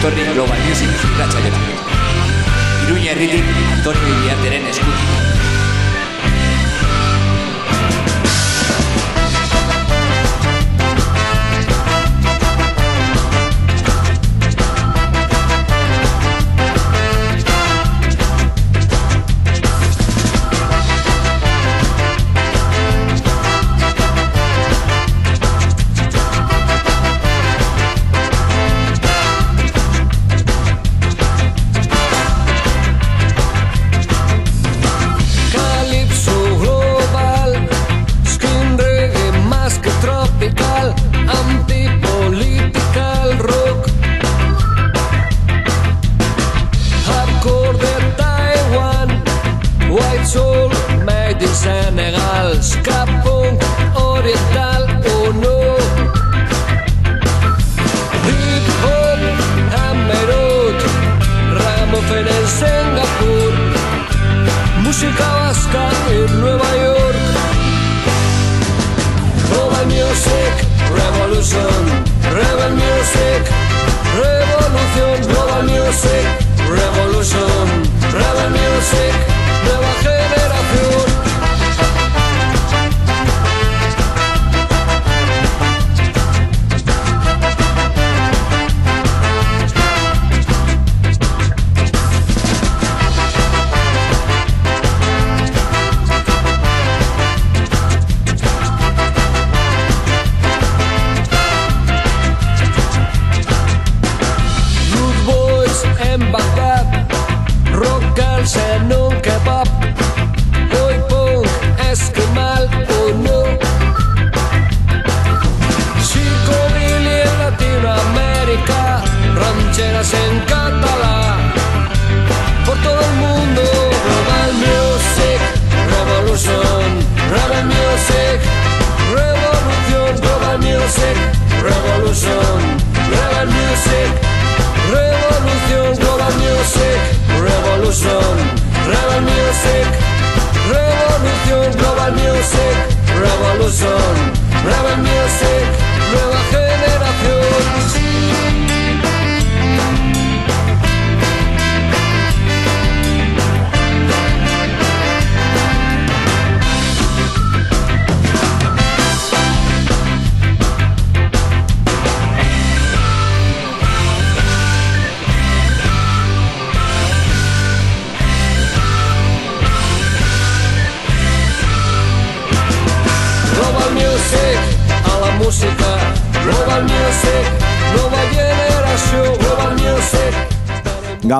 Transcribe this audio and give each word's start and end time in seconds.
etorri 0.00 0.24
Global 0.32 0.58
Music 0.64 0.88
irratxaiora. 1.12 1.60
Iruña 2.86 3.12
herritik 3.12 3.44
Antonio 3.76 4.12
Iriarteren 4.16 4.70
eskutik. 4.72 5.19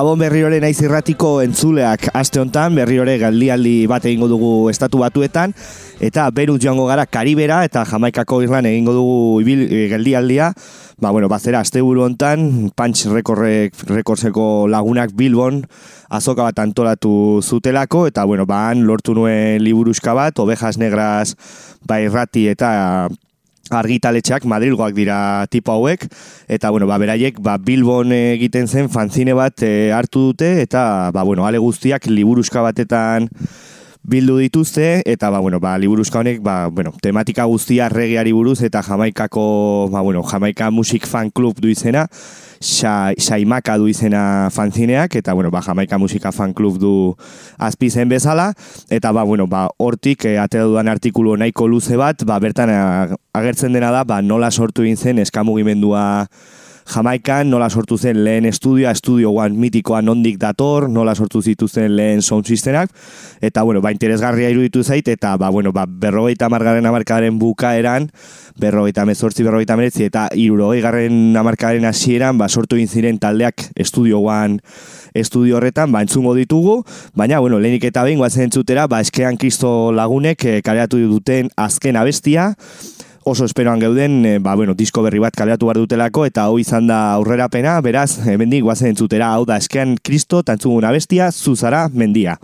Gabon 0.01 0.17
berriore 0.17 0.57
naiz 0.57 0.79
irratiko 0.81 1.43
entzuleak 1.43 2.07
aste 2.17 2.39
hontan 2.41 2.73
berriore 2.73 3.19
galdialdi 3.21 3.85
bat 3.85 4.07
egingo 4.09 4.25
dugu 4.31 4.49
estatu 4.71 4.97
batuetan 4.97 5.53
eta 6.01 6.23
beruz 6.33 6.55
joango 6.63 6.87
gara 6.89 7.05
Karibera 7.05 7.59
eta 7.67 7.83
Jamaikako 7.85 8.39
Irlan 8.41 8.65
egingo 8.65 8.95
dugu 8.97 9.19
ibil 9.43 9.61
e, 9.67 9.83
geldialdia. 9.93 10.49
Ba 10.97 11.11
bueno, 11.13 11.29
bazera 11.29 11.61
asteburu 11.61 12.01
hontan 12.07 12.71
Punch 12.73 13.05
Recordseko 13.13 14.65
lagunak 14.73 15.13
Bilbon 15.13 15.61
azoka 16.09 16.49
bat 16.49 16.65
antolatu 16.65 17.13
zutelako 17.45 18.07
eta 18.09 18.25
bueno, 18.25 18.49
ban 18.49 18.81
lortu 18.89 19.13
nuen 19.13 19.61
liburuska 19.61 20.17
bat, 20.17 20.41
Ovejas 20.41 20.81
Negras 20.81 21.35
bai 21.85 22.07
rati 22.09 22.47
eta 22.49 22.71
argitaletxeak 23.71 24.45
Madrilgoak 24.45 24.95
dira 24.95 25.47
tipo 25.51 25.73
hauek. 25.73 26.07
Eta 26.51 26.69
bueno, 26.69 26.87
ba, 26.87 26.99
beraiek 27.01 27.39
ba, 27.43 27.57
Bilbon 27.57 28.13
egiten 28.15 28.67
zen 28.67 28.89
fanzine 28.91 29.35
bat 29.37 29.63
e, 29.63 29.91
hartu 29.95 30.31
dute 30.31 30.53
eta 30.61 31.11
ba, 31.15 31.23
bueno, 31.23 31.47
ale 31.47 31.61
guztiak 31.63 32.07
liburuzka 32.11 32.63
batetan 32.65 33.29
bildu 34.03 34.37
dituzte 34.41 35.01
eta 35.05 35.29
ba, 35.29 35.39
bueno, 35.39 35.59
ba, 35.59 35.77
liburuzka 35.77 36.19
honek 36.19 36.41
ba, 36.41 36.67
bueno, 36.67 36.93
tematika 37.01 37.45
guztia 37.45 37.89
regiari 37.89 38.31
buruz 38.31 38.61
eta 38.61 38.81
Jamaikako 38.81 39.89
ba, 39.91 40.01
bueno, 40.01 40.23
Jamaika 40.23 40.71
Music 40.71 41.05
Fan 41.05 41.29
Club 41.29 41.59
du 41.61 41.69
izena 41.69 42.07
Saimaka 42.61 43.77
du 43.77 43.87
izena 43.89 44.49
fanzineak, 44.53 45.15
eta, 45.15 45.33
bueno, 45.33 45.49
ba, 45.49 45.61
Jamaika 45.65 45.97
Musika 45.97 46.31
Fan 46.31 46.53
Club 46.53 46.77
du 46.77 47.15
azpizen 47.57 48.09
bezala, 48.09 48.53
eta, 48.89 49.11
ba, 49.11 49.23
bueno, 49.23 49.47
ba, 49.47 49.67
hortik, 49.77 50.25
e, 50.25 50.37
atera 50.37 50.67
dudan 50.69 50.87
artikulu 50.87 51.35
nahiko 51.37 51.67
luze 51.67 51.97
bat, 51.97 52.21
ba, 52.23 52.37
bertan 52.39 52.69
eh, 52.69 53.15
agertzen 53.33 53.73
dena 53.73 53.89
da, 53.91 54.03
ba, 54.05 54.21
nola 54.21 54.51
sortu 54.51 54.85
zen 54.95 55.17
eskamugimendua 55.19 56.27
Jamaikan 56.91 57.47
nola 57.47 57.69
sortu 57.69 57.95
zen 57.97 58.17
lehen 58.25 58.45
estudioa, 58.49 58.91
estudio 58.91 59.29
guan 59.31 59.55
mitikoa 59.55 60.01
nondik 60.03 60.35
dator, 60.41 60.89
nola 60.91 61.13
sortu 61.15 61.39
zituzen 61.41 61.93
lehen 61.95 62.21
sound 62.21 62.49
systemak, 62.49 62.91
eta, 63.39 63.63
bueno, 63.63 63.79
ba, 63.81 63.93
interesgarria 63.95 64.49
iruditu 64.51 64.83
zait, 64.83 65.07
eta, 65.07 65.37
ba, 65.39 65.49
bueno, 65.49 65.71
ba, 65.71 65.85
berrogeita 65.87 66.49
margaren 66.51 66.85
amarkaren 66.85 67.37
bukaeran, 67.39 68.09
berrogeita 68.59 69.05
mezortzi, 69.07 69.45
berrogeita 69.47 69.77
meretzi, 69.79 70.03
eta 70.09 70.25
irurogei 70.35 70.81
garren 70.83 71.37
amarkaren 71.39 71.87
hasieran, 71.87 72.37
ba, 72.37 72.49
sortu 72.49 72.75
ziren 72.81 73.19
taldeak 73.19 73.69
estudio 73.75 74.19
guan, 74.19 74.59
estudio 75.13 75.57
horretan, 75.57 75.91
ba, 75.91 76.01
entzungo 76.01 76.35
ditugu, 76.35 76.81
baina, 77.15 77.39
bueno, 77.39 77.59
lehenik 77.59 77.85
eta 77.87 78.03
behin, 78.03 78.19
guazen 78.19 78.49
entzutera, 78.49 78.87
ba, 78.87 78.99
eskean 78.99 79.37
kristo 79.37 79.93
lagunek, 79.95 80.43
e, 80.43 80.61
kareatu 80.61 80.99
duten 81.07 81.49
azken 81.55 81.95
abestia, 81.95 82.51
oso 83.23 83.45
esperoan 83.45 83.79
geuden, 83.79 84.25
e, 84.25 84.37
ba, 84.39 84.55
bueno, 84.55 84.73
disko 84.77 85.03
berri 85.05 85.21
bat 85.21 85.35
kaleratu 85.37 85.69
behar 85.69 85.81
dutelako, 85.83 86.25
eta 86.25 86.47
hau 86.49 86.57
izan 86.61 86.87
da 86.89 87.13
aurrera 87.13 87.49
pena, 87.49 87.77
beraz, 87.81 88.17
e, 88.25 88.37
mendik 88.37 88.65
guazen 88.65 88.93
entzutera, 88.95 89.33
hau 89.35 89.45
da, 89.45 89.59
eskean 89.61 89.97
kristo, 90.01 90.43
tantzugun 90.43 90.87
abestia, 90.89 91.31
zuzara, 91.31 91.87
mendia. 91.93 92.39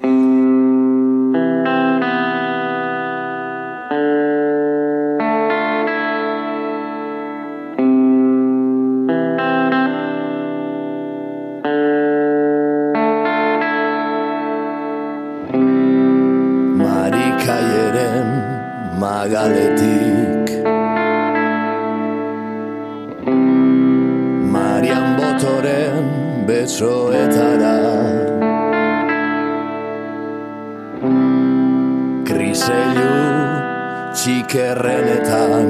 Txikerrenetan 34.17 35.69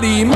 body. 0.00 0.35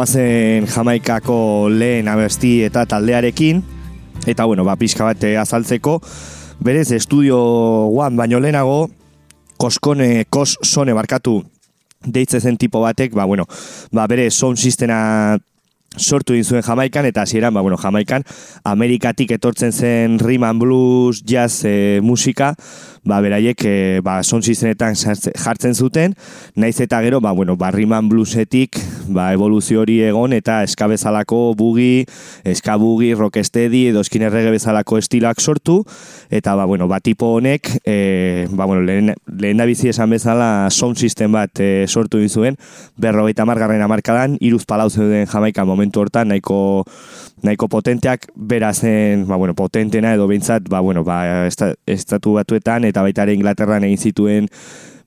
Bagoazen 0.00 0.64
Jamaikako 0.64 1.68
lehen 1.68 2.06
abesti 2.08 2.62
eta 2.64 2.86
taldearekin, 2.88 3.58
eta 4.24 4.46
bueno, 4.48 4.64
ba, 4.64 4.72
pixka 4.80 5.04
bat 5.04 5.26
eh, 5.28 5.34
azaltzeko, 5.36 5.98
berez, 6.64 6.86
estudio 6.96 7.36
one 7.92 8.16
baino 8.16 8.40
lehenago, 8.40 8.88
koskone, 9.60 10.24
kos 10.32 10.56
sone 10.64 10.94
barkatu, 10.96 11.42
deitze 12.00 12.40
zen 12.40 12.56
tipo 12.56 12.80
batek, 12.80 13.12
ba, 13.12 13.26
bueno, 13.28 13.44
ba, 13.92 14.06
bere 14.08 14.30
sound 14.30 14.56
sistema 14.56 15.36
sortu 15.98 16.36
egin 16.36 16.44
zuen 16.44 16.62
Jamaikan, 16.62 17.06
eta 17.06 17.22
hasieran, 17.22 17.54
ba, 17.54 17.62
bueno, 17.62 17.76
Jamaikan, 17.76 18.22
Amerikatik 18.64 19.32
etortzen 19.34 19.72
zen 19.72 20.18
and 20.20 20.60
blues, 20.60 21.22
jazz 21.24 21.64
e, 21.64 22.00
musika, 22.02 22.54
ba, 23.02 23.20
beraiek, 23.20 23.58
e, 23.64 24.00
ba, 24.00 24.22
son 24.22 24.42
sistemetan 24.42 24.94
jartzen 24.94 25.74
zuten, 25.74 26.14
naiz 26.54 26.80
eta 26.80 27.00
gero, 27.02 27.20
ba, 27.20 27.32
bueno, 27.32 27.56
ba, 27.56 27.70
and 27.70 28.08
bluesetik, 28.10 28.78
ba, 29.08 29.32
evoluzio 29.32 29.80
hori 29.80 30.00
egon, 30.02 30.32
eta 30.32 30.62
eska 30.62 30.86
bezalako 30.86 31.54
bugi, 31.56 32.06
eska 32.44 32.76
bugi, 32.76 33.14
rocksteady, 33.14 33.88
edo 33.88 34.00
eskin 34.00 34.22
errege 34.22 34.50
bezalako 34.50 34.98
estiloak 34.98 35.40
sortu, 35.40 35.84
eta, 36.30 36.54
ba, 36.54 36.66
bueno, 36.66 36.86
ba, 36.86 37.00
tipo 37.00 37.34
honek, 37.34 37.80
e, 37.84 38.46
ba, 38.52 38.64
bueno, 38.64 38.82
lehen, 38.82 39.14
lehen 39.26 39.56
da 39.56 39.66
bizi 39.66 39.88
esan 39.88 40.10
bezala 40.10 40.70
sound 40.70 40.96
system 40.96 41.32
bat 41.32 41.58
e, 41.58 41.86
sortu 41.88 42.18
egin 42.18 42.30
zuen, 42.30 42.56
berrogeita 42.96 43.44
margarren 43.44 43.82
amarkadan, 43.82 44.38
iruz 44.40 44.64
palau 44.64 44.88
zeuden 44.88 45.26
Jamaikan 45.26 45.66
momentu 45.80 46.04
hortan, 46.04 46.28
nahiko, 46.28 46.84
nahiko 47.42 47.68
potenteak, 47.72 48.28
bera 48.36 48.74
zen, 48.76 49.26
ba, 49.26 49.40
bueno, 49.40 49.56
potentena 49.56 50.12
edo 50.14 50.28
behintzat, 50.28 50.68
ba, 50.68 50.84
bueno, 50.84 51.04
ba, 51.04 51.46
esta, 51.48 51.72
estatu 51.88 52.36
batuetan, 52.36 52.84
eta 52.84 53.02
baita 53.02 53.24
ere 53.24 53.34
Inglaterran 53.38 53.88
egin 53.88 53.98
zituen 54.10 54.48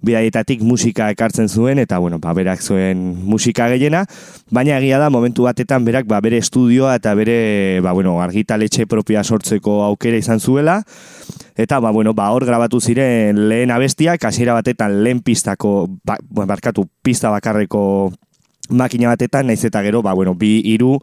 bidaietatik 0.03 0.59
musika 0.67 1.07
ekartzen 1.13 1.47
zuen, 1.47 1.79
eta, 1.79 1.99
bueno, 2.01 2.19
ba, 2.19 2.33
berak 2.35 2.59
zuen 2.59 3.05
musika 3.23 3.69
gehiena, 3.71 4.03
baina 4.51 4.75
egia 4.81 4.99
da, 4.99 5.07
momentu 5.13 5.45
batetan, 5.45 5.85
berak, 5.85 6.09
ba, 6.09 6.19
bere 6.25 6.41
estudioa 6.41 6.97
eta 6.99 7.13
bere, 7.15 7.79
ba, 7.85 7.93
bueno, 7.93 8.17
argitaletxe 8.25 8.89
propia 8.89 9.23
sortzeko 9.23 9.83
aukera 9.85 10.19
izan 10.19 10.41
zuela, 10.41 10.81
Eta, 11.55 11.77
ba, 11.77 11.91
bueno, 11.93 12.15
ba, 12.17 12.31
hor 12.33 12.47
grabatu 12.49 12.79
ziren 12.81 13.37
lehen 13.47 13.69
abestiak, 13.69 14.23
hasiera 14.25 14.55
batetan 14.57 15.03
lehen 15.05 15.19
pistako, 15.21 15.85
ba, 16.01 16.17
bueno, 16.25 16.47
barkatu, 16.49 16.87
pista 17.05 17.29
bakarreko 17.29 18.11
makina 18.69 19.09
batetan, 19.11 19.47
naiz 19.47 19.63
eta 19.65 19.81
gero, 19.83 20.01
ba, 20.01 20.13
bueno, 20.13 20.35
bi, 20.35 20.61
hiru 20.63 20.99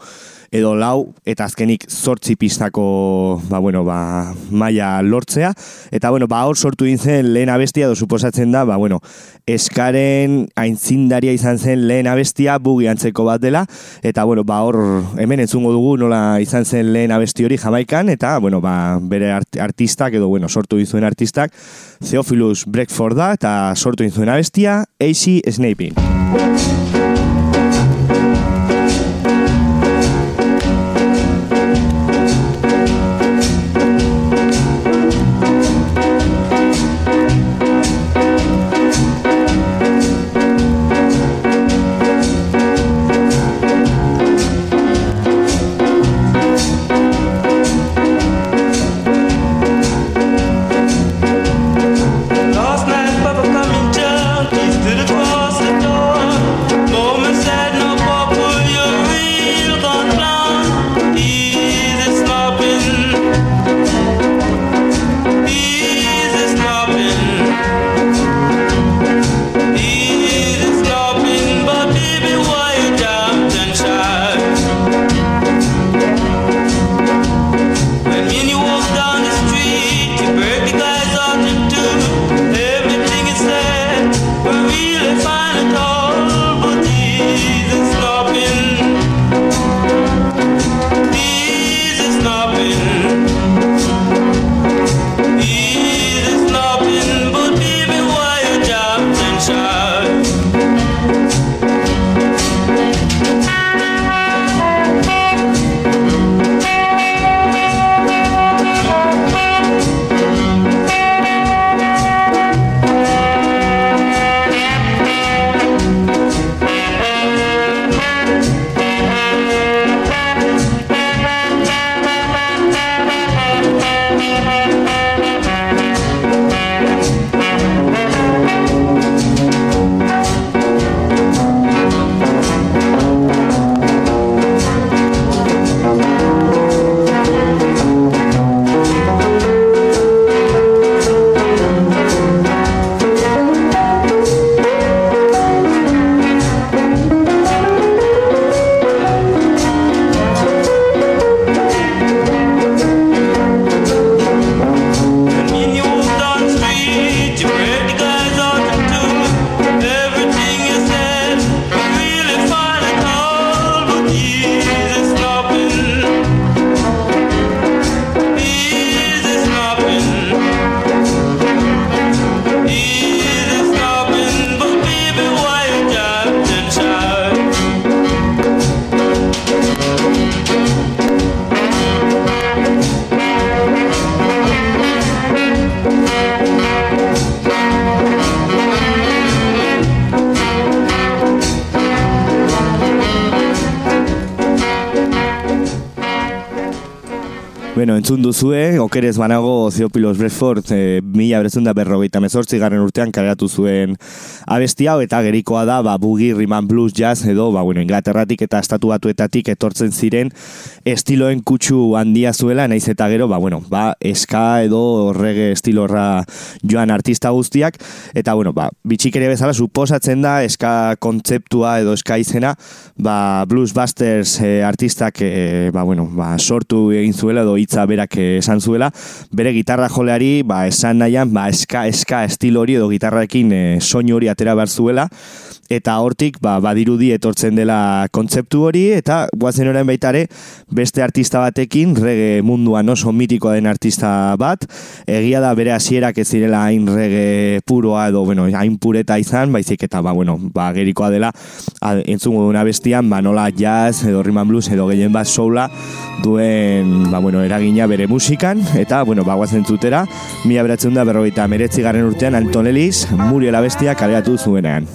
edo 0.51 0.73
lau, 0.75 1.13
eta 1.29 1.45
azkenik 1.47 1.85
zortzi 1.87 2.35
pistako, 2.35 3.41
ba, 3.49 3.61
bueno, 3.63 3.85
ba, 3.85 4.35
maila 4.51 5.03
lortzea. 5.03 5.53
Eta, 5.95 6.11
bueno, 6.11 6.27
ba, 6.27 6.41
hor 6.49 6.57
sortu 6.57 6.89
egin 6.89 6.99
zen 6.99 7.29
lehen 7.35 7.53
abestia, 7.53 7.87
edo 7.87 7.95
suposatzen 7.95 8.51
da, 8.51 8.65
ba, 8.67 8.77
bueno, 8.81 8.99
eskaren 9.47 10.49
aintzindaria 10.59 11.35
izan 11.37 11.61
zen 11.61 11.87
lehen 11.87 12.09
abestia, 12.11 12.59
bugi 12.59 12.89
antzeko 12.91 13.29
bat 13.29 13.43
dela, 13.43 13.67
eta, 14.03 14.25
bueno, 14.25 14.43
ba, 14.45 14.63
hor 14.67 14.81
hemen 15.23 15.45
entzungo 15.45 15.71
dugu 15.77 15.97
nola 16.01 16.41
izan 16.43 16.65
zen 16.67 16.93
lehen 16.97 17.15
abesti 17.15 17.47
hori 17.47 17.61
jamaikan, 17.61 18.11
eta, 18.11 18.39
bueno, 18.43 18.61
ba, 18.65 18.99
bere 19.01 19.31
art 19.37 19.61
artistak, 19.61 20.17
edo, 20.19 20.33
bueno, 20.33 20.49
sortu 20.49 20.81
egin 20.81 20.97
zuen 20.97 21.07
artistak, 21.07 21.55
Theophilus 22.01 22.65
Breakford 22.67 23.21
da, 23.21 23.31
eta 23.39 23.53
sortu 23.77 24.03
egin 24.03 24.17
zuen 24.17 24.35
abestia, 24.35 24.81
AC 24.99 25.45
Snaping. 25.47 25.95
Bueno, 197.81 197.97
entzun 197.97 198.21
duzue, 198.21 198.79
okerez 198.79 199.17
banago 199.17 199.71
Theopilos 199.73 200.19
Bradford 200.19 200.67
e, 200.69 201.01
mila 201.01 201.39
beretzun 201.41 201.65
da 201.65 201.73
berrogeita 201.73 202.21
mezortzi 202.21 202.59
garren 202.61 202.83
urtean 202.85 203.09
kaleratu 203.09 203.47
zuen 203.49 203.95
abesti 204.45 204.85
hau 204.85 204.99
eta 205.01 205.23
gerikoa 205.25 205.63
da 205.65 205.79
ba, 205.81 205.95
bugi, 205.97 206.35
riman 206.37 206.69
blues, 206.69 206.93
jazz 206.93 207.25
edo 207.25 207.47
ba, 207.55 207.63
bueno, 207.65 207.81
Inglaterratik 207.81 208.43
eta 208.45 208.61
estatu 208.61 208.91
batuetatik 208.93 209.49
etortzen 209.55 209.97
ziren 209.97 210.29
estiloen 210.85 211.41
kutsu 211.41 211.95
handia 211.97 212.35
zuela, 212.35 212.67
naiz 212.69 212.85
eta 212.93 213.09
gero, 213.09 213.31
ba, 213.33 213.39
bueno, 213.41 213.63
ba, 213.73 213.95
eska 213.97 214.61
edo 214.67 215.15
reggae 215.17 215.55
estilorra 215.57 216.27
joan 216.61 216.93
artista 216.93 217.33
guztiak, 217.33 217.81
eta 218.13 218.37
bueno, 218.37 218.53
ba, 218.53 218.69
bitxik 218.85 219.17
ere 219.17 219.33
bezala 219.33 219.57
suposatzen 219.57 220.21
da 220.21 220.43
eska 220.45 220.99
kontzeptua 221.01 221.79
edo 221.81 221.97
eska 221.97 222.21
izena, 222.21 222.53
ba, 223.01 223.47
Bluesbusters 223.49 224.37
e, 224.45 224.53
artistak 224.69 225.25
e, 225.25 225.71
ba, 225.73 225.89
bueno, 225.89 226.05
ba, 226.13 226.35
sortu 226.37 226.91
egin 226.93 227.17
zuela 227.17 227.49
edo 227.49 227.57
hitza 227.71 227.87
berak 227.87 228.17
eh, 228.19 228.39
esan 228.39 228.61
zuela, 228.61 228.91
bere 229.31 229.53
gitarra 229.55 229.89
joleari, 229.89 230.43
ba, 230.43 230.67
esan 230.67 230.99
nahian, 230.99 231.31
ba, 231.33 231.49
eska, 231.49 231.87
eska 231.87 232.25
estilo 232.27 232.65
hori 232.65 232.75
edo 232.81 232.91
gitarrarekin 232.91 233.53
e, 233.55 233.63
soinu 233.81 234.19
hori 234.19 234.29
atera 234.29 234.57
behar 234.59 234.69
zuela, 234.69 235.07
eta 235.71 235.95
hortik 236.03 236.41
ba, 236.43 236.57
badirudi 236.61 237.13
etortzen 237.15 237.55
dela 237.55 238.09
kontzeptu 238.11 238.65
hori 238.67 238.83
eta 238.97 239.23
guazen 239.39 239.71
orain 239.71 239.87
baitare 239.87 240.25
beste 240.75 241.03
artista 241.05 241.39
batekin 241.45 241.95
rege 241.95 242.43
munduan 242.43 242.91
oso 242.91 243.13
mitikoa 243.15 243.55
den 243.55 243.71
artista 243.71 244.35
bat. 244.41 244.67
Egia 245.07 245.41
da 245.41 245.53
bere 245.55 245.73
hasierak 245.77 246.19
ez 246.19 246.27
direla 246.33 246.65
hain 246.67 246.89
rege 246.91 247.61
puroa 247.67 248.09
edo 248.11 248.25
bueno, 248.27 248.49
hain 248.51 248.77
pureta 248.83 249.19
izan 249.23 249.55
baizik 249.55 249.87
eta 249.87 250.03
ba, 250.03 250.13
bueno, 250.13 250.37
ba, 250.41 250.73
gerikoa 250.75 251.13
dela. 251.15 251.31
Entzungo 251.81 252.43
duna 252.49 252.67
bestian 252.67 253.09
ba, 253.11 253.23
nola 253.23 253.49
jazz 253.55 254.03
edo 254.05 254.21
and 254.27 254.49
blues 254.49 254.69
edo 254.69 254.89
gehien 254.89 255.13
bat 255.13 255.27
soula 255.27 255.69
duen 256.23 257.11
ba, 257.11 257.19
bueno, 257.19 257.45
eragina 257.61 257.87
bere 257.87 258.09
musikan. 258.09 258.65
Eta 258.81 259.03
bueno, 259.05 259.25
ba, 259.25 259.37
guazen 259.37 259.65
zutera 259.69 260.07
mila 260.45 260.65
beratzen 260.65 260.97
da 260.97 261.05
berrogeita 261.05 261.47
meretzi 261.51 261.85
garren 261.85 262.09
urtean 262.09 262.39
Anton 262.39 262.71
Ellis 262.71 263.07
Muriel 263.13 263.59
abestia 263.61 263.95
kaleratu 263.99 264.39
zuenean 264.39 264.89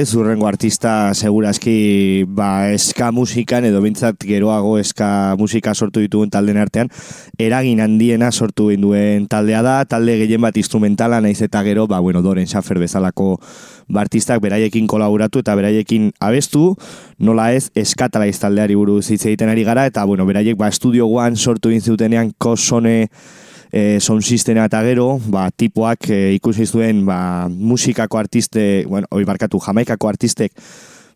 ez, 0.00 0.14
urrengo 0.16 0.46
artista 0.48 1.12
segurazki 1.14 2.24
ba, 2.26 2.70
eska 2.72 3.10
musikan 3.12 3.66
edo 3.68 3.82
bintzat 3.84 4.24
geroago 4.24 4.78
eska 4.80 5.36
musika 5.38 5.74
sortu 5.74 6.00
ditugun 6.00 6.30
talden 6.32 6.56
artean, 6.60 6.88
eragin 7.38 7.82
handiena 7.84 8.30
sortu 8.32 8.70
duen 8.80 9.26
taldea 9.28 9.60
da, 9.62 9.74
talde 9.84 10.16
gehien 10.22 10.40
bat 10.40 10.56
instrumentala 10.56 11.20
naiz 11.20 11.40
eta 11.44 11.62
gero, 11.66 11.86
ba, 11.86 12.00
bueno, 12.00 12.22
Doren 12.22 12.48
Schaffer 12.48 12.80
bezalako 12.80 13.36
ba, 13.88 14.00
artistak 14.00 14.40
beraiekin 14.40 14.88
kolaboratu 14.88 15.44
eta 15.44 15.54
beraiekin 15.58 16.10
abestu, 16.20 16.74
nola 17.18 17.50
ez, 17.52 17.68
eskatalaiz 17.76 18.38
taldeari 18.40 18.78
buruz 18.78 19.10
hitz 19.10 19.26
egiten 19.26 19.52
ari 19.52 19.66
gara, 19.68 19.84
eta 19.90 20.06
bueno, 20.08 20.26
beraiek 20.26 20.56
ba, 20.56 20.72
Studio 20.72 21.10
One 21.12 21.36
sortu 21.36 21.74
egin 21.74 21.84
zutenean 21.84 22.32
kosone 22.38 23.10
e, 23.72 24.00
sound 24.00 24.22
systema 24.22 24.66
eta 24.66 24.82
gero, 24.86 25.20
ba, 25.30 25.48
tipoak 25.50 26.10
e, 26.10 26.20
ikusi 26.36 26.66
zuen 26.66 27.04
ba, 27.06 27.48
musikako 27.48 28.18
artiste, 28.18 28.84
bueno, 28.86 29.06
oi 29.10 29.24
barkatu, 29.24 29.60
jamaikako 29.60 30.08
artistek 30.08 30.52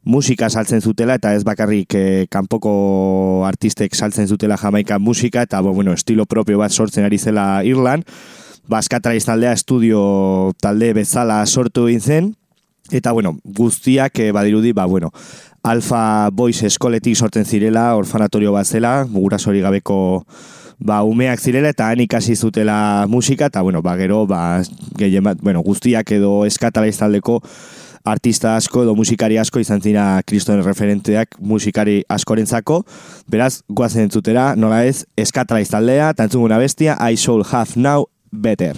musika 0.05 0.51
saltzen 0.51 0.83
zutela 0.85 1.17
eta 1.17 1.33
ez 1.35 1.45
bakarrik 1.45 1.95
e, 1.97 2.05
kanpoko 2.31 3.45
artistek 3.49 3.95
saltzen 3.95 4.29
zutela 4.29 4.59
jamaika 4.61 4.99
musika 4.99 5.43
eta 5.43 5.61
bo, 5.65 5.73
bueno, 5.73 5.93
estilo 5.93 6.27
propio 6.27 6.59
bat 6.59 6.73
sortzen 6.73 7.05
ari 7.05 7.19
zela 7.19 7.65
Irland, 7.65 8.05
Baskatraiz 8.65 9.27
taldea 9.27 9.53
estudio 9.53 10.55
talde 10.57 10.95
bezala 10.97 11.43
sortu 11.45 11.89
egin 11.89 12.01
zen, 12.01 12.33
Eta, 12.93 13.13
bueno, 13.13 13.39
guztiak 13.45 14.19
eh, 14.21 14.31
badirudi, 14.33 14.73
ba, 14.73 14.85
bueno, 14.85 15.11
Alfa 15.65 16.29
Boys 16.31 16.63
eskoletik 16.63 17.17
sortzen 17.17 17.47
zirela, 17.49 17.95
orfanatorio 17.97 18.53
bat 18.53 18.69
zela, 18.69 19.07
gurasori 19.09 19.63
gabeko 19.65 19.97
ba, 20.79 21.03
umeak 21.03 21.41
zirela 21.41 21.71
eta 21.75 21.89
han 21.91 22.03
ikasi 22.05 22.37
zutela 22.37 23.07
musika, 23.09 23.47
eta 23.53 23.63
bueno, 23.63 23.83
ba, 23.83 23.97
gero, 23.97 24.25
ba, 24.27 24.63
gehien 24.99 25.25
bat, 25.25 25.41
bueno, 25.41 25.63
guztiak 25.63 26.11
edo 26.17 26.45
eskatala 26.47 26.91
taldeko 26.93 27.41
artista 28.05 28.57
asko 28.57 28.83
edo 28.85 28.95
musikari 28.95 29.39
asko 29.41 29.63
izan 29.63 29.81
zira 29.81 30.21
kristoen 30.29 30.63
referenteak 30.65 31.39
musikari 31.41 32.03
askorentzako, 32.09 32.83
beraz, 33.33 33.63
guazen 33.69 34.09
entzutera, 34.09 34.53
nola 34.57 34.85
ez, 34.85 35.07
eskatala 35.17 35.65
taldea, 35.65 36.13
eta 36.13 36.29
entzunguna 36.29 36.61
bestia, 36.61 36.99
I 37.01 37.17
shall 37.17 37.45
have 37.53 37.81
now 37.81 38.05
better. 38.31 38.77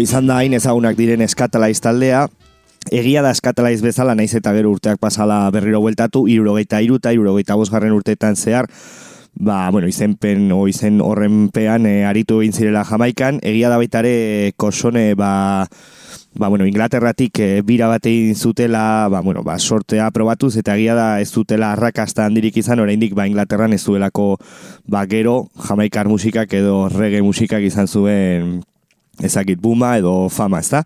Izan 0.00 0.26
da 0.26 0.40
hain 0.40 0.54
ezagunak 0.54 0.96
diren 0.96 1.20
eskatalaiz 1.22 1.78
taldea, 1.80 2.28
Egia 2.88 3.20
da 3.20 3.30
eskatalaiz 3.34 3.82
bezala, 3.84 4.14
naiz 4.16 4.32
eta 4.34 4.54
gero 4.56 4.70
urteak 4.72 4.96
pasala 4.98 5.42
berriro 5.52 5.82
bueltatu, 5.84 6.24
irurogeita 6.32 6.80
iruta, 6.80 7.12
irurogeita 7.12 7.54
bosgarren 7.60 7.92
urteetan 7.92 8.40
zehar, 8.40 8.70
ba, 9.34 9.68
bueno, 9.70 9.86
izenpen 9.86 10.50
o 10.52 10.64
izen 10.66 11.02
horrenpean 11.04 11.84
e, 11.86 12.06
aritu 12.08 12.40
egin 12.40 12.56
zirela 12.56 12.86
jamaikan, 12.88 13.38
egia 13.44 13.68
da 13.68 13.76
baita 13.76 14.00
ere 14.00 14.54
kosone, 14.56 15.12
ba, 15.14 15.68
ba, 16.40 16.48
bueno, 16.48 16.64
Inglaterratik 16.66 17.38
e, 17.38 17.50
bira 17.60 17.92
bat 17.92 18.08
egin 18.08 18.34
zutela, 18.34 19.08
ba, 19.12 19.20
bueno, 19.20 19.44
ba, 19.44 19.58
sortea 19.58 20.08
probatuz, 20.10 20.56
eta 20.56 20.74
egia 20.80 20.96
da 20.96 21.20
ez 21.20 21.28
zutela 21.28 21.74
arrakasta 21.76 22.24
handirik 22.24 22.56
izan, 22.64 22.80
oraindik 22.80 23.12
ba, 23.14 23.28
Inglaterran 23.28 23.76
ez 23.76 23.84
zuelako, 23.84 24.38
ba, 24.88 25.04
gero, 25.04 25.50
jamaikar 25.68 26.08
musikak 26.08 26.56
edo 26.56 26.88
reggae 26.88 27.20
musikak 27.22 27.68
izan 27.68 27.92
zuen 27.92 28.62
ezakit 29.22 29.60
buma 29.60 29.96
edo 29.98 30.28
fama, 30.28 30.60
ezta? 30.60 30.82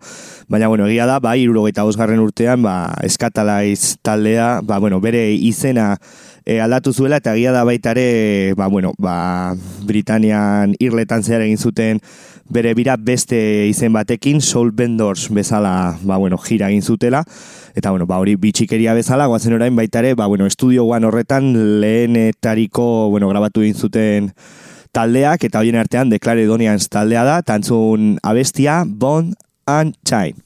Baina, 0.47 0.67
bueno, 0.67 0.87
egia 0.87 1.05
da, 1.05 1.19
bai, 1.19 1.39
irurogeita 1.41 1.83
garren 1.97 2.19
urtean, 2.19 2.61
ba, 2.63 2.93
eskatalaiz 3.03 3.97
taldea, 4.01 4.61
ba, 4.63 4.79
bueno, 4.79 4.99
bere 5.01 5.31
izena 5.33 5.97
e, 6.45 6.59
aldatu 6.61 6.93
zuela, 6.93 7.17
eta 7.17 7.33
egia 7.35 7.51
da 7.51 7.63
baita 7.65 7.91
ere, 7.95 8.53
ba, 8.55 8.67
bueno, 8.67 8.93
ba, 8.97 9.55
Britanian 9.85 10.75
irletan 10.79 11.23
zehar 11.23 11.41
egin 11.41 11.57
zuten 11.57 12.01
bere 12.45 12.75
bira 12.77 12.95
beste 12.97 13.65
izen 13.67 13.93
batekin, 13.93 14.41
Soul 14.41 14.71
Vendors 14.71 15.29
bezala, 15.33 15.97
ba, 16.03 16.17
bueno, 16.17 16.37
jira 16.37 16.69
egin 16.69 16.83
zutela, 16.83 17.23
eta, 17.73 17.89
bueno, 17.89 18.05
ba, 18.05 18.19
hori 18.21 18.35
bitxikeria 18.37 18.93
bezala, 18.93 19.25
guazen 19.25 19.57
orain 19.57 19.75
baita 19.75 20.03
ere, 20.05 20.13
ba, 20.13 20.27
bueno, 20.27 20.45
estudio 20.45 20.85
guan 20.85 21.03
horretan 21.03 21.81
lehenetariko, 21.81 23.09
bueno, 23.09 23.29
grabatu 23.33 23.65
egin 23.65 23.75
zuten 23.75 24.31
taldeak, 24.95 25.43
eta 25.47 25.61
hoien 25.61 25.77
artean 25.79 26.11
Declare 26.13 26.47
Donians 26.47 26.87
taldea 26.91 27.25
da, 27.27 27.41
tantzun 27.45 28.15
abestia, 28.23 28.83
Bond 28.87 29.35
and 29.67 29.97
Chine. 30.07 30.39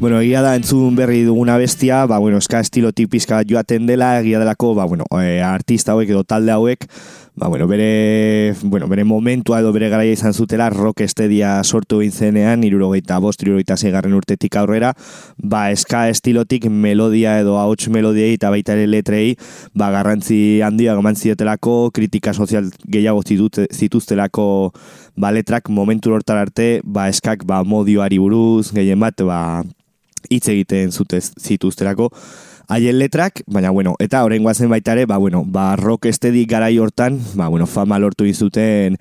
Bueno, 0.00 0.18
egia 0.22 0.40
da 0.40 0.54
entzun 0.56 0.94
berri 0.96 1.26
duguna 1.26 1.58
bestia, 1.60 2.06
ba, 2.08 2.16
bueno, 2.16 2.38
eska 2.40 2.62
estilo 2.64 2.88
tipizka 2.96 3.42
joaten 3.44 3.84
dela, 3.84 4.14
egia 4.22 4.38
delako, 4.40 4.70
ba, 4.74 4.86
bueno, 4.88 5.04
e, 5.12 5.42
artista 5.44 5.92
hauek 5.92 6.08
edo 6.08 6.22
talde 6.24 6.54
hauek, 6.54 6.86
ba, 7.36 7.48
bueno, 7.48 7.66
bere, 7.68 8.54
bueno, 8.62 8.88
bere 8.88 9.04
momentua 9.04 9.58
edo 9.60 9.74
bere 9.74 9.90
garaia 9.92 10.14
izan 10.16 10.32
zutela 10.32 10.70
rock 10.72 11.02
estedia 11.04 11.50
sortu 11.64 11.98
egin 12.00 12.16
zenean, 12.16 12.64
irurogeita 12.64 13.18
bost, 13.20 13.42
irurogeita 13.44 13.76
zeigarren 13.76 14.14
urtetik 14.16 14.56
aurrera, 14.56 14.94
ba, 15.36 15.66
eska 15.70 16.06
estilotik 16.08 16.70
melodia 16.70 17.34
edo 17.42 17.58
ahots 17.60 17.90
melodiei 17.92 18.38
eta 18.38 18.48
baita 18.54 18.72
ere 18.78 18.86
letrei, 18.88 19.34
ba, 19.74 19.90
garrantzi 19.92 20.62
handia 20.64 20.94
gaman 20.96 21.20
ziotelako, 21.20 21.90
kritika 21.92 22.32
sozial 22.32 22.70
gehiago 22.88 23.20
zituztelako, 23.20 24.48
ba, 25.20 25.34
letrak 25.36 25.68
momentu 25.68 26.16
hortar 26.16 26.40
arte, 26.40 26.70
ba, 26.88 27.10
eskak, 27.12 27.44
ba, 27.44 27.60
modioari 27.68 28.16
buruz, 28.16 28.72
gehien 28.72 29.04
bat, 29.04 29.20
ba, 29.28 29.60
hitz 30.28 30.48
egiten 30.48 30.92
zutez 30.92 31.30
zituzterako 31.40 32.10
haien 32.70 33.00
letrak, 33.00 33.42
baina 33.50 33.72
bueno, 33.74 33.96
eta 33.98 34.22
orain 34.22 34.44
guazen 34.46 34.70
baita 34.70 34.94
ere, 34.94 35.04
ba, 35.10 35.18
bueno, 35.18 35.42
ba, 35.44 35.74
rock 35.76 36.06
estedik 36.06 36.48
garai 36.52 36.76
hortan, 36.78 37.18
ba, 37.34 37.48
bueno, 37.50 37.66
fama 37.66 37.98
lortu 37.98 38.28
izuten 38.30 38.96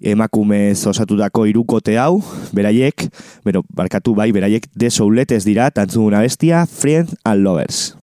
emakumez 0.00 0.86
osatutako 0.88 1.44
irukote 1.50 1.98
hau, 2.00 2.22
beraiek, 2.56 3.10
bero, 3.44 3.62
barkatu 3.76 4.16
bai, 4.16 4.30
beraiek 4.32 4.70
de 4.72 4.90
souletes 4.90 5.44
dira, 5.44 5.70
tantzun 5.70 6.16
bestia, 6.16 6.64
Friends 6.66 7.14
and 7.24 7.44
Lovers. 7.44 7.99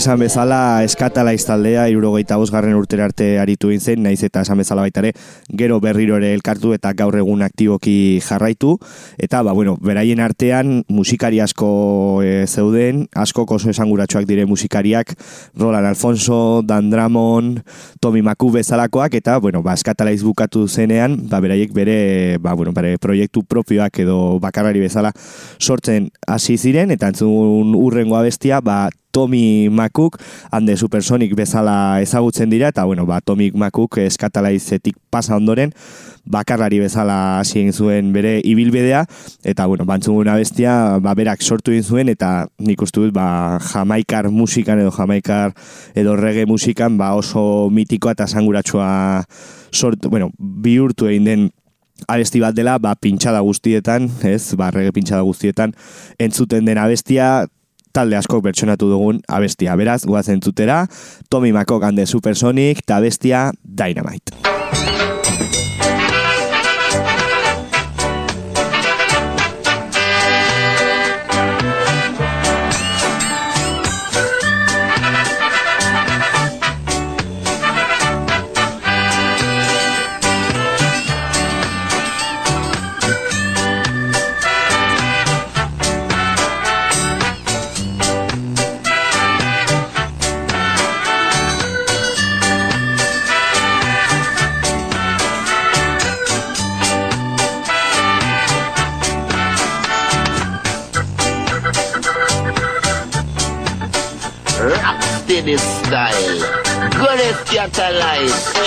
Esan 0.00 0.16
bezala 0.16 0.80
eskatala 0.80 1.34
iztaldea 1.36 1.82
irurogeita 1.92 2.38
bosgarren 2.40 2.72
urtera 2.78 3.04
arte 3.10 3.26
aritu 3.36 3.68
zen, 3.76 4.02
naiz 4.02 4.22
eta 4.24 4.40
esan 4.46 4.56
bezala 4.56 4.80
baita 4.86 5.02
ere, 5.02 5.12
gero 5.52 5.76
berriro 5.80 6.16
ere 6.16 6.32
elkartu 6.32 6.72
eta 6.72 6.94
gaur 6.96 7.18
egun 7.18 7.42
aktiboki 7.42 8.20
jarraitu. 8.24 8.78
Eta, 9.18 9.42
ba, 9.42 9.52
bueno, 9.52 9.76
beraien 9.76 10.20
artean 10.20 10.84
musikari 10.88 11.40
asko 11.40 12.22
e, 12.24 12.46
zeuden, 12.46 13.08
asko 13.14 13.44
oso 13.44 13.68
esanguratsuak 13.68 14.24
dire 14.24 14.46
musikariak, 14.46 15.12
Roland 15.58 15.86
Alfonso, 15.86 16.62
Dan 16.64 16.88
Dramon, 16.90 17.62
Tommy 18.00 18.22
Macu 18.22 18.50
bezalakoak, 18.54 19.18
eta, 19.20 19.36
bueno, 19.38 19.62
ba, 19.62 19.74
eskatala 19.74 20.14
izbukatu 20.16 20.66
zenean, 20.68 21.18
ba, 21.28 21.42
beraiek 21.44 21.74
bere, 21.76 22.38
ba, 22.40 22.54
bueno, 22.54 22.72
bere 22.72 22.96
proiektu 22.96 23.44
propioak 23.44 24.00
edo 24.06 24.38
bakarrari 24.40 24.80
bezala 24.80 25.12
sortzen 25.58 26.08
hasi 26.26 26.56
ziren, 26.56 26.90
eta 26.90 27.12
entzun 27.12 27.76
urrengo 27.76 28.16
abestia, 28.16 28.64
ba, 28.64 28.86
Tommy 29.10 29.68
McCook, 29.68 30.18
hande 30.50 30.76
Supersonic 30.76 31.34
bezala 31.34 32.00
ezagutzen 32.00 32.50
dira, 32.50 32.68
eta 32.68 32.84
bueno, 32.84 33.06
ba, 33.06 33.20
Tommy 33.20 33.50
McCook 33.54 33.98
eskatalaizetik 33.98 34.96
pasa 35.10 35.36
ondoren, 35.36 35.74
bakarrari 36.24 36.78
bezala 36.80 37.40
hasi 37.40 37.60
egin 37.60 37.72
zuen 37.72 38.12
bere 38.12 38.38
ibilbidea, 38.44 39.04
eta 39.44 39.66
bueno, 39.66 39.84
bantzuguna 39.88 40.36
bestia, 40.38 40.98
ba, 41.02 41.14
berak 41.18 41.42
sortu 41.42 41.74
egin 41.74 41.84
zuen, 41.84 42.12
eta 42.12 42.48
nik 42.58 42.82
uste 42.82 43.02
dut, 43.02 43.14
ba, 43.16 43.58
jamaikar 43.72 44.30
musikan 44.30 44.80
edo 44.80 44.92
jamaikar 44.94 45.54
edo 45.98 46.16
reggae 46.16 46.46
musikan, 46.46 46.98
ba, 46.98 47.14
oso 47.18 47.70
mitikoa 47.70 48.14
eta 48.18 48.28
sanguratsua 48.30 48.90
sortu, 49.72 50.10
bueno, 50.10 50.30
bihurtu 50.38 51.10
egin 51.10 51.26
den 51.26 51.48
abesti 52.08 52.40
bat 52.40 52.54
dela, 52.56 52.78
ba, 52.78 52.94
pintxada 52.96 53.40
guztietan, 53.44 54.08
ez, 54.24 54.54
ba, 54.56 54.70
reggae 54.74 54.94
pintxada 54.96 55.26
guztietan, 55.26 55.74
entzuten 56.18 56.68
den 56.68 56.78
abestia, 56.78 57.48
talde 57.92 58.18
asko 58.18 58.40
pertsonatu 58.44 58.90
dugun 58.90 59.20
abestia. 59.28 59.76
Beraz, 59.80 60.04
guazen 60.06 60.42
zutera, 60.42 60.84
Tommy 61.30 61.52
Makok 61.52 61.88
and 61.88 61.98
the 61.98 62.06
Supersonic, 62.06 62.84
eta 62.86 63.00
abestia 63.00 63.50
Dynamite. 63.64 64.59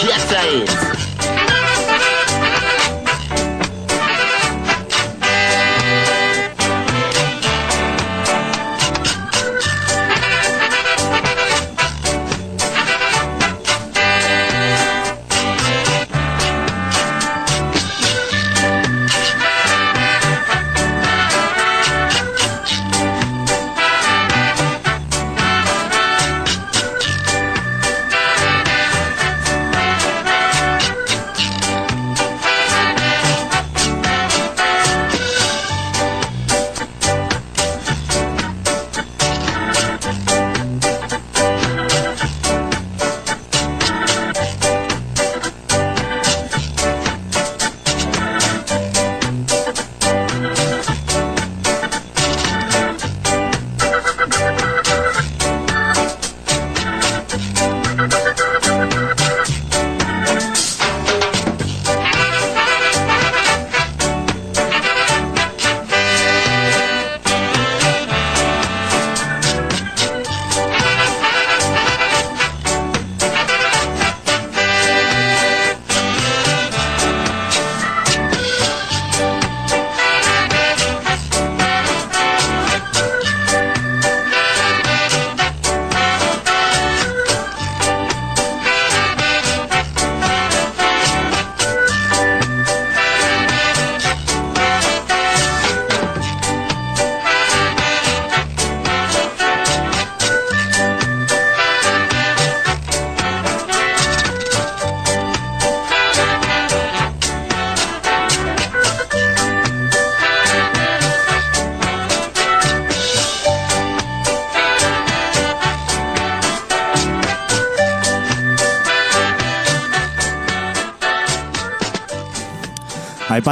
Yes, 0.06 0.34
I 0.34 0.80
am. 0.80 0.83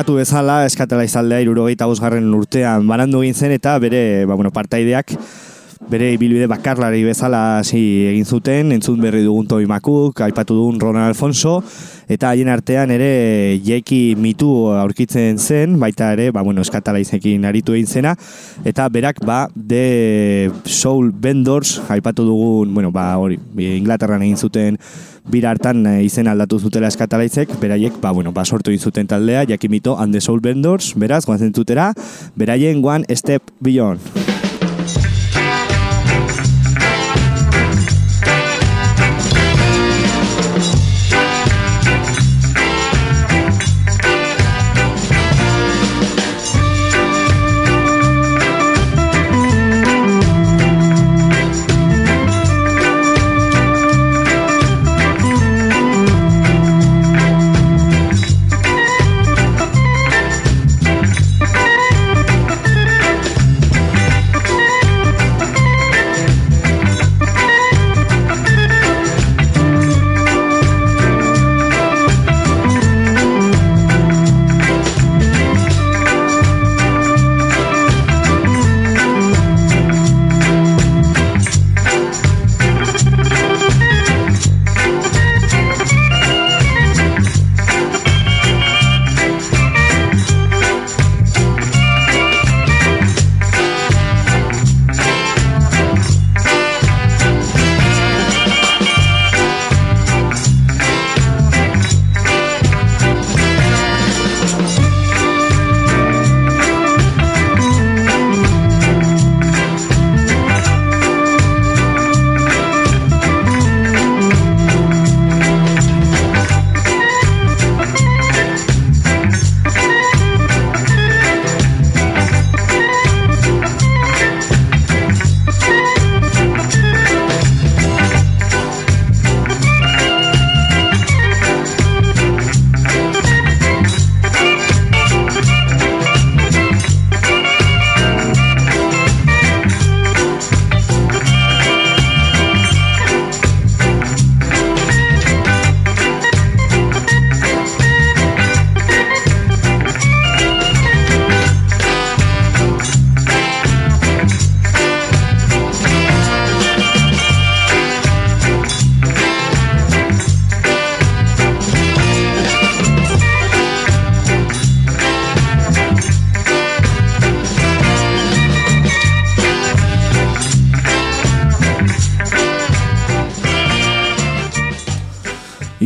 Aipatu 0.02 0.16
bezala, 0.18 0.64
eskatela 0.66 1.04
izaldea 1.06 1.44
irurogeita 1.44 1.86
bosgarren 1.86 2.26
urtean 2.34 2.88
barandu 2.90 3.20
egin 3.22 3.36
zen 3.38 3.52
eta 3.54 3.76
bere 3.78 4.26
ba, 4.26 4.34
bueno, 4.34 4.50
partaideak 4.50 5.14
bere 5.92 6.08
ibilbide 6.16 6.48
bakarlari 6.50 7.04
bezala 7.06 7.60
hasi 7.60 7.82
egin 8.10 8.26
zuten, 8.26 8.72
entzun 8.74 8.98
berri 8.98 9.22
dugun 9.22 9.46
Tobi 9.46 9.68
Makuk, 9.70 10.24
aipatu 10.26 10.58
dugun 10.58 10.80
Ronald 10.82 11.12
Alfonso, 11.12 11.60
eta 12.10 12.32
haien 12.32 12.50
artean 12.50 12.96
ere 12.98 13.60
Jeki 13.62 14.16
Mitu 14.18 14.50
aurkitzen 14.74 15.38
zen, 15.38 15.78
baita 15.78 16.10
ere, 16.18 16.32
ba, 16.34 16.42
bueno, 16.42 16.66
eskatalaizekin 16.66 17.46
aritu 17.46 17.78
egin 17.78 17.86
zena, 17.86 18.18
eta 18.66 18.90
berak, 18.90 19.22
ba, 19.22 19.44
The 19.54 20.50
Soul 20.66 21.14
Vendors, 21.14 21.78
aipatu 21.94 22.26
dugun, 22.26 22.74
bueno, 22.74 22.90
ba, 22.90 23.12
hori, 23.22 23.38
Inglaterran 23.70 24.26
egin 24.26 24.42
zuten 24.42 24.82
bira 25.30 25.52
hartan 25.54 25.86
eh, 25.86 26.02
izen 26.06 26.28
aldatu 26.32 26.60
zutela 26.60 26.90
eskatalaitzek, 26.92 27.54
beraiek, 27.62 27.98
ba, 28.02 28.12
bueno, 28.12 28.34
ba, 28.34 28.46
sortu 28.46 28.74
egin 28.74 28.82
zuten 28.82 29.08
taldea, 29.08 29.46
Jeki 29.46 29.70
Mito 29.70 29.98
and 29.98 30.14
the 30.14 30.22
Soul 30.22 30.42
Vendors, 30.42 30.94
beraz, 30.96 31.26
guazen 31.26 31.54
zutera, 31.54 31.94
beraien 32.36 32.84
One 32.86 33.06
Step 33.16 33.52
Beyond. 33.60 34.41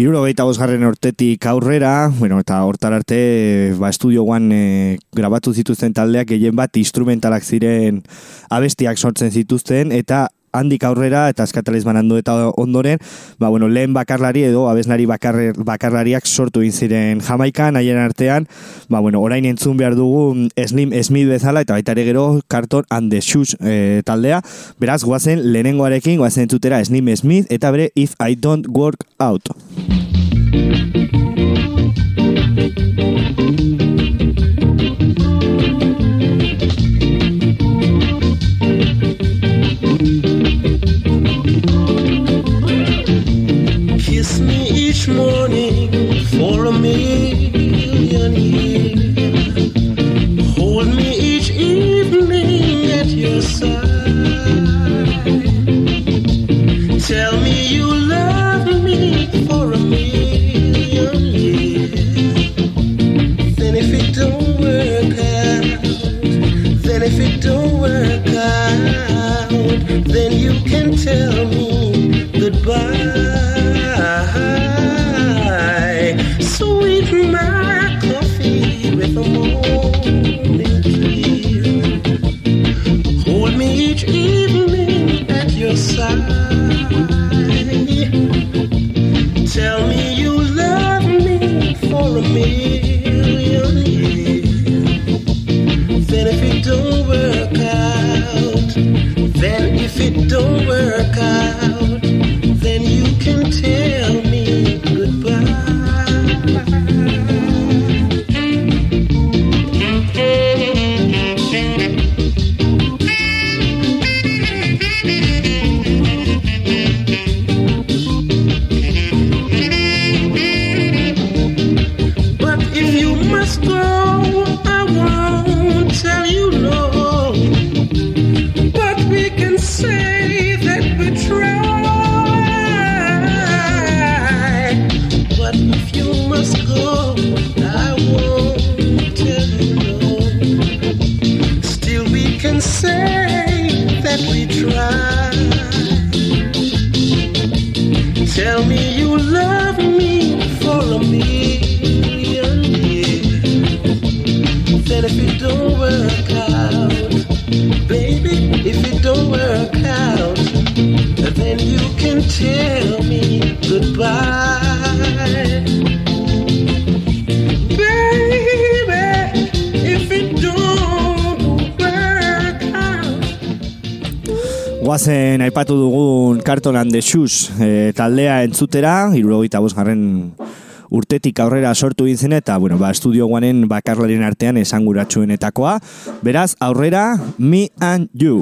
Irurogeita 0.06 0.44
bosgarren 0.46 0.84
urtetik 0.86 1.48
aurrera, 1.50 2.12
bueno, 2.20 2.38
eta 2.44 2.60
hortar 2.62 2.94
arte, 2.94 3.74
ba, 3.80 3.90
estudio 3.90 4.22
guan 4.22 4.52
e, 4.54 4.98
grabatu 5.18 5.50
zituzten 5.50 5.96
taldeak 5.98 6.28
gehien 6.30 6.54
bat 6.54 6.78
instrumentalak 6.78 7.42
ziren 7.42 8.04
abestiak 8.54 9.02
sortzen 9.02 9.34
zituzten, 9.34 9.90
eta 9.96 10.28
handik 10.56 10.84
aurrera 10.88 11.28
eta 11.32 11.46
eskataliz 11.48 11.84
banandu 11.86 12.18
eta 12.22 12.36
ondoren, 12.56 13.00
ba, 13.40 13.50
bueno, 13.50 13.70
lehen 13.70 13.94
bakarlari 13.94 14.46
edo 14.50 14.68
abeslari 14.70 15.06
bakarre, 15.10 15.52
bakarlariak 15.56 16.26
sortu 16.26 16.64
egin 16.64 16.74
ziren 16.74 17.22
Jamaikan, 17.26 17.76
haien 17.76 18.00
artean, 18.02 18.48
ba, 18.90 19.00
bueno, 19.00 19.22
orain 19.22 19.46
entzun 19.46 19.78
behar 19.78 19.96
dugu 19.96 20.50
Slim 20.56 20.94
Smith 21.04 21.30
bezala 21.30 21.66
eta 21.66 21.78
baita 21.78 21.96
ere 21.96 22.06
gero 22.08 22.26
Carton 22.48 22.86
and 22.90 23.12
the 23.12 23.22
Shoes 23.22 23.56
e, 23.60 24.02
taldea, 24.06 24.42
beraz, 24.80 25.04
guazen 25.04 25.44
lehenengoarekin, 25.52 26.18
guazen 26.20 26.48
entzutera 26.48 26.84
Slim 26.84 27.12
Smith 27.16 27.52
eta 27.52 27.72
bere 27.72 27.92
If 27.96 28.16
I 28.20 28.36
Don't 28.36 28.68
Work 28.68 29.06
Out. 29.20 29.54
Each 45.06 45.14
morning 45.14 46.26
for 46.26 46.66
a 46.66 46.72
million 46.72 48.34
years. 48.34 49.76
Hold 50.58 50.88
me 50.96 51.16
each 51.16 51.52
evening 51.52 52.92
at 52.92 53.06
your 53.08 53.42
side. 53.42 53.84
Tell 57.02 57.38
me 57.38 57.68
you 57.76 57.86
love 57.94 58.66
me 58.84 59.28
for 59.48 59.74
a 59.74 59.78
million 59.78 61.18
years. 61.22 62.56
Then 63.58 63.76
if 63.76 63.94
it 63.94 64.16
don't 64.16 64.60
work 64.60 65.14
out, 65.20 65.84
then 66.82 67.04
if 67.04 67.20
it 67.20 67.42
don't 67.42 67.80
work 67.80 68.28
out, 68.28 69.50
then 70.08 70.32
you 70.32 70.54
can 70.68 70.96
tell 70.98 71.46
me 71.46 71.65
aipatu 175.46 175.76
dugun 175.78 176.42
Carton 176.42 176.76
and 176.76 176.92
the 176.92 177.02
Shoes 177.02 177.52
e, 177.62 177.94
taldea 177.96 178.42
entzutera, 178.46 179.12
irurogeita 179.16 179.62
bosgarren 179.62 180.34
urtetik 180.90 181.40
aurrera 181.44 181.74
sortu 181.76 182.08
egin 182.10 182.34
eta, 182.38 182.58
bueno, 182.58 182.80
ba, 182.82 182.92
estudio 182.94 183.28
guanen 183.30 183.68
bakarlaren 183.70 184.24
artean 184.26 184.58
esanguratsuenetakoa. 184.62 185.80
Beraz, 186.26 186.54
aurrera, 186.60 187.12
Me 187.38 187.70
and 187.80 188.10
You. 188.14 188.42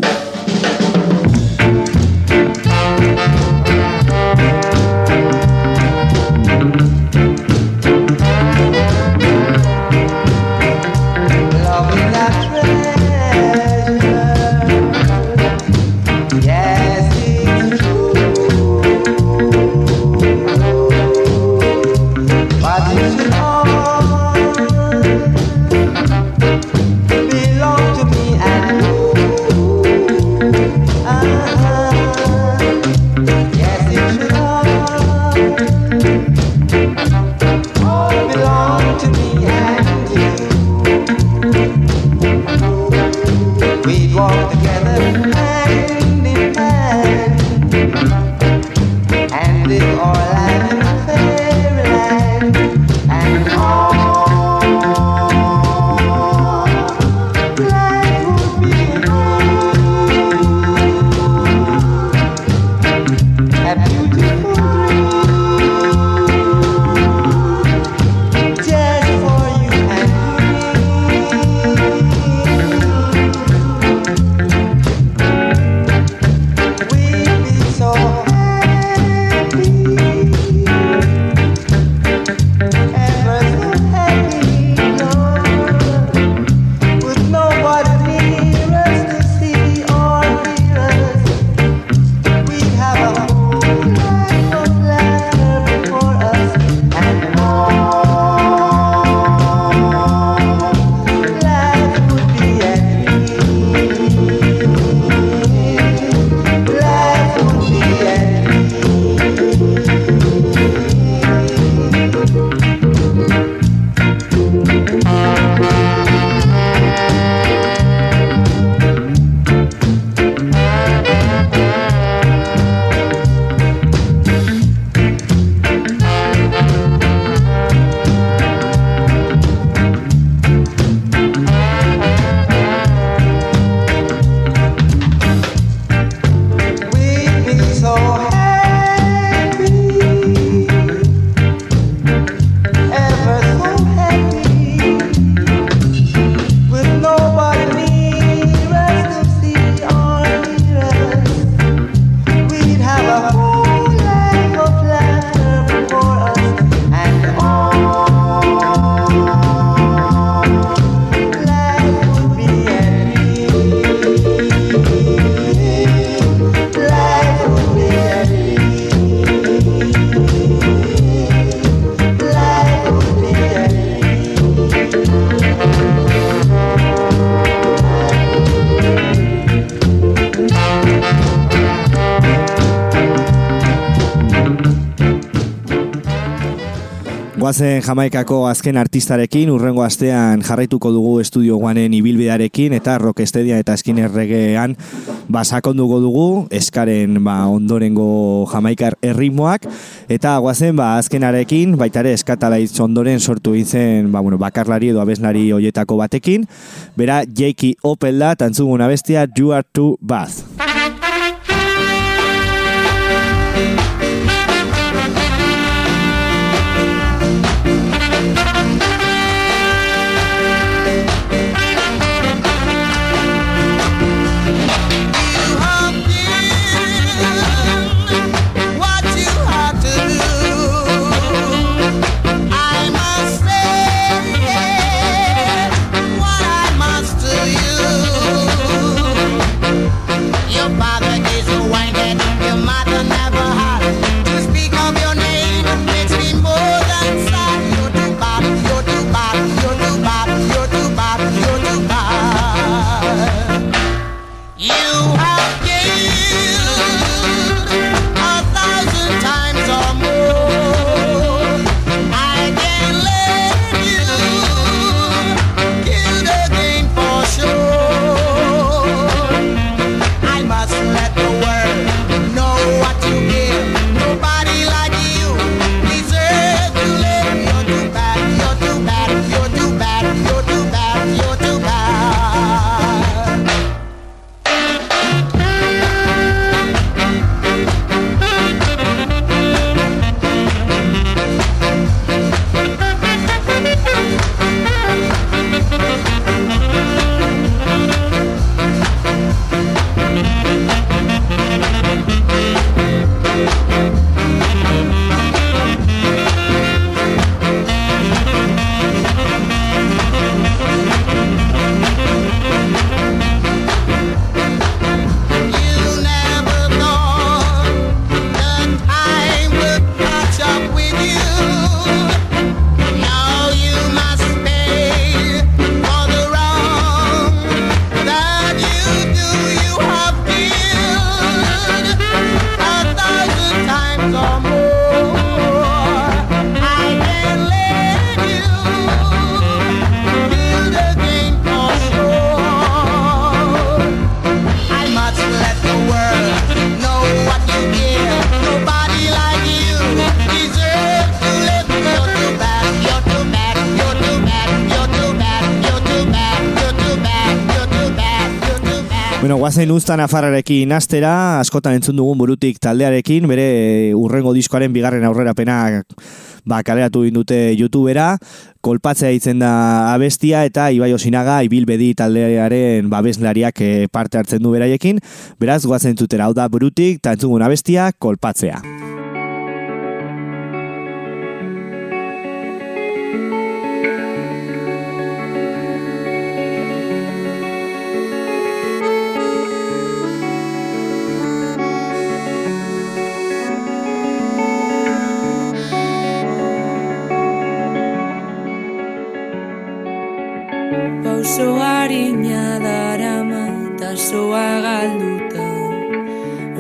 Guazen 187.53 187.83
Jamaikako 187.85 188.47
azken 188.49 188.79
artistarekin, 188.81 189.51
urrengo 189.53 189.83
astean 189.85 190.41
jarraituko 190.41 190.89
dugu 190.89 191.11
estudio 191.21 191.59
guanen 191.61 191.93
ibilbidearekin 191.93 192.73
eta 192.73 192.95
rockestedia 192.97 193.59
eta 193.61 193.75
eskiner 193.77 194.09
regean 194.09 194.73
basakonduko 195.29 195.99
dugu, 196.01 196.25
eskaren 196.49 197.19
ba, 197.21 197.35
ondorengo 197.53 198.47
Jamaikar 198.49 198.97
erritmoak, 199.05 199.69
eta 200.09 200.33
guazen 200.41 200.81
ba, 200.81 200.95
azkenarekin, 200.97 201.77
baita 201.77 202.01
ere 202.01 202.17
eskatalaitz 202.17 202.73
ondoren 202.81 203.21
sortu 203.21 203.53
izen 203.53 204.09
ba, 204.09 204.25
bueno, 204.25 204.41
bakarlari 204.41 204.89
edo 204.89 205.05
abeslari 205.05 205.51
hoietako 205.53 206.01
batekin, 206.01 206.49
bera 206.97 207.21
Jakey 207.21 207.75
Opel 207.85 208.17
da, 208.17 208.33
tantzugun 208.33 208.81
abestia 208.81 209.29
You 209.37 209.53
Are 209.53 209.69
Too 209.69 209.99
Bad. 210.01 210.72
Bad. 359.63 359.73
Bueno, 359.73 359.73
guazen 359.73 359.77
uztan 359.77 359.99
afarrarekin 360.01 360.71
astera, 360.73 361.39
askotan 361.39 361.73
entzun 361.77 361.95
dugun 361.95 362.17
burutik 362.17 362.59
taldearekin, 362.59 363.27
bere 363.27 363.93
urrengo 363.95 364.33
diskoaren 364.33 364.73
bigarren 364.73 365.05
aurrerapena 365.05 365.83
ba, 366.45 366.63
kaleratu 366.63 367.03
egin 367.03 367.13
dute 367.13 367.55
youtubera, 367.55 368.17
kolpatzea 368.61 369.11
hitzen 369.11 369.39
da 369.39 369.93
abestia 369.93 370.43
eta 370.45 370.69
Ibai 370.71 370.93
Osinaga 370.93 371.41
ibilbedi 371.43 371.93
taldearen 371.95 372.89
babeslariak 372.89 373.61
eh, 373.61 373.87
parte 373.91 374.17
hartzen 374.17 374.43
du 374.43 374.51
beraiekin, 374.51 374.99
beraz 375.39 375.65
guazen 375.65 375.91
entzutera, 375.91 376.25
hau 376.25 376.33
da 376.33 376.49
burutik, 376.49 376.99
eta 376.99 377.13
entzugun 377.13 377.41
abestia, 377.41 377.91
kolpatzea. 377.97 378.92
Tasoa 404.13 404.61
galduta. 404.65 405.47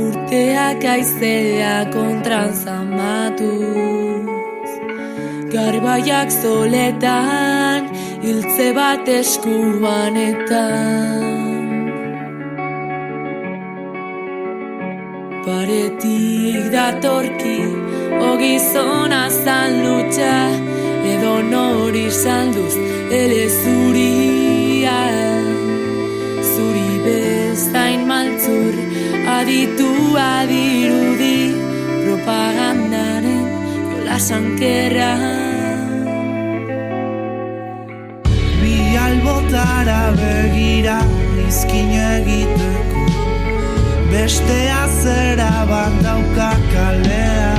Urteak 0.03 0.81
aizea 0.93 1.77
kontran 1.93 2.51
zamatuz. 2.63 4.23
Garbaiak 5.53 6.29
zoletan 6.41 7.81
hiltze 8.23 8.67
bat 8.77 9.07
eskuanetan 9.19 10.63
Paretik 15.45 16.63
datorki 16.73 17.59
ogizona 18.31 19.23
zan 19.43 19.71
lutxa 19.83 20.37
Edo 21.13 21.35
nori 21.53 22.07
salduz 22.23 22.75
ele 23.21 23.43
Zuri 23.61 24.62
aditu 29.43 30.15
adirudi 30.15 31.51
Propagandaren 32.03 33.43
jola 33.91 34.17
sankerra 34.27 35.11
Bi 38.61 38.75
albotara 39.05 40.03
begira 40.19 40.99
izkin 41.43 41.91
egiteko 41.91 43.03
Bestea 44.13 44.85
zera 45.01 45.51
bat 45.71 45.99
dauka 46.05 46.51
kalea 46.71 47.51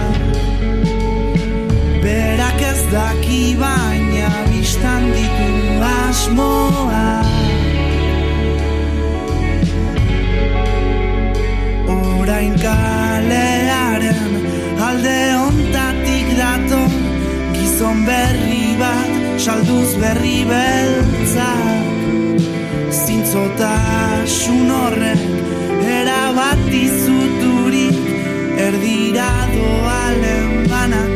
Berak 2.01 2.65
ez 2.73 2.81
daki 2.95 3.45
baina 3.61 4.33
biztan 4.49 5.13
ditu 5.13 5.53
asmoa 5.93 7.24
Orain 12.25 12.55
kalearen 12.57 14.33
alde 14.87 15.19
ontatik 15.47 16.29
daton 16.39 16.95
Gizon 17.53 17.99
berri 18.07 18.71
bat 18.81 19.43
salduz 19.45 19.91
berri 20.01 20.39
beltzak. 20.49 21.91
Zintzotasun 23.03 24.73
horrek 24.79 25.27
erabat 25.99 26.65
izuturik 26.85 28.01
Erdira 28.69 29.33
doalen 29.53 30.49
banakoa 30.73 31.14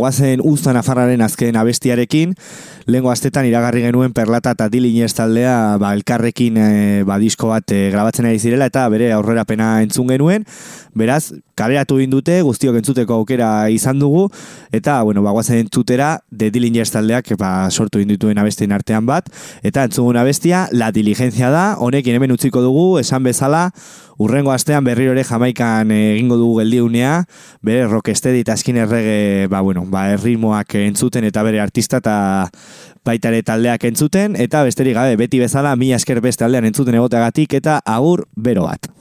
guazen 0.00 0.40
Usta 0.44 0.72
Nafarraren 0.76 1.20
azken 1.24 1.58
abestiarekin, 1.60 2.34
lehengo 2.90 3.10
astetan 3.10 3.46
iragarri 3.48 3.82
genuen 3.84 4.12
Perlata 4.16 4.54
eta 4.56 4.68
Dilinez 4.72 5.12
taldea 5.14 5.76
ba, 5.80 5.92
elkarrekin 5.96 6.58
e, 6.58 6.68
ba, 7.08 7.18
disko 7.22 7.50
bat 7.52 7.72
e, 7.72 7.88
grabatzen 7.92 8.28
ari 8.28 8.40
zirela 8.42 8.68
eta 8.70 8.86
bere 8.92 9.12
aurrerapena 9.14 9.78
entzun 9.84 10.10
genuen, 10.10 10.46
beraz, 10.94 11.32
kaleratu 11.54 11.98
dute, 12.10 12.40
guztiok 12.42 12.76
entzuteko 12.80 13.20
aukera 13.20 13.68
izan 13.70 13.98
dugu, 14.00 14.28
eta, 14.72 15.02
bueno, 15.02 15.22
ba, 15.22 15.30
guazen 15.30 15.60
entzutera, 15.60 16.20
de 16.30 16.50
Dilinez 16.50 16.90
taldeak 16.90 17.34
ba, 17.38 17.70
sortu 17.70 18.00
egin 18.00 18.14
dituen 18.16 18.38
abestien 18.38 18.72
artean 18.72 19.06
bat, 19.06 19.28
eta 19.62 19.84
entzugun 19.84 20.16
abestia, 20.16 20.68
La 20.72 20.90
Diligencia 20.90 21.50
da, 21.50 21.76
honekin 21.78 22.16
hemen 22.16 22.32
utziko 22.32 22.62
dugu, 22.62 22.98
esan 22.98 23.22
bezala, 23.22 23.70
Urrengo 24.20 24.52
astean 24.52 24.84
berriro 24.84 25.14
ere 25.14 25.22
Jamaikan 25.24 25.88
eh, 25.96 26.12
egingo 26.12 26.36
dugu 26.36 26.58
geldiunea, 26.58 27.22
bere 27.64 27.86
rocksteady 27.88 28.42
eta 28.44 28.52
eskin 28.58 28.76
errege, 28.82 29.46
ba, 29.48 29.62
bueno, 29.64 29.86
ba, 29.88 30.10
erritmoak 30.12 30.74
entzuten 30.82 31.24
eta 31.24 31.40
bere 31.46 31.62
artista 31.62 32.02
eta 32.04 32.16
baita 33.04 33.32
ere 33.32 33.42
taldeak 33.42 33.84
entzuten, 33.88 34.36
eta 34.36 34.64
besterik 34.66 34.94
gabe, 34.98 35.16
beti 35.20 35.40
bezala, 35.40 35.74
mila 35.76 35.96
esker 36.00 36.20
beste 36.20 36.44
aldean 36.44 36.68
entzuten 36.68 36.94
egoteagatik 37.00 37.54
eta 37.60 37.80
agur 37.84 38.26
bero 38.36 38.68
bat. 38.68 38.99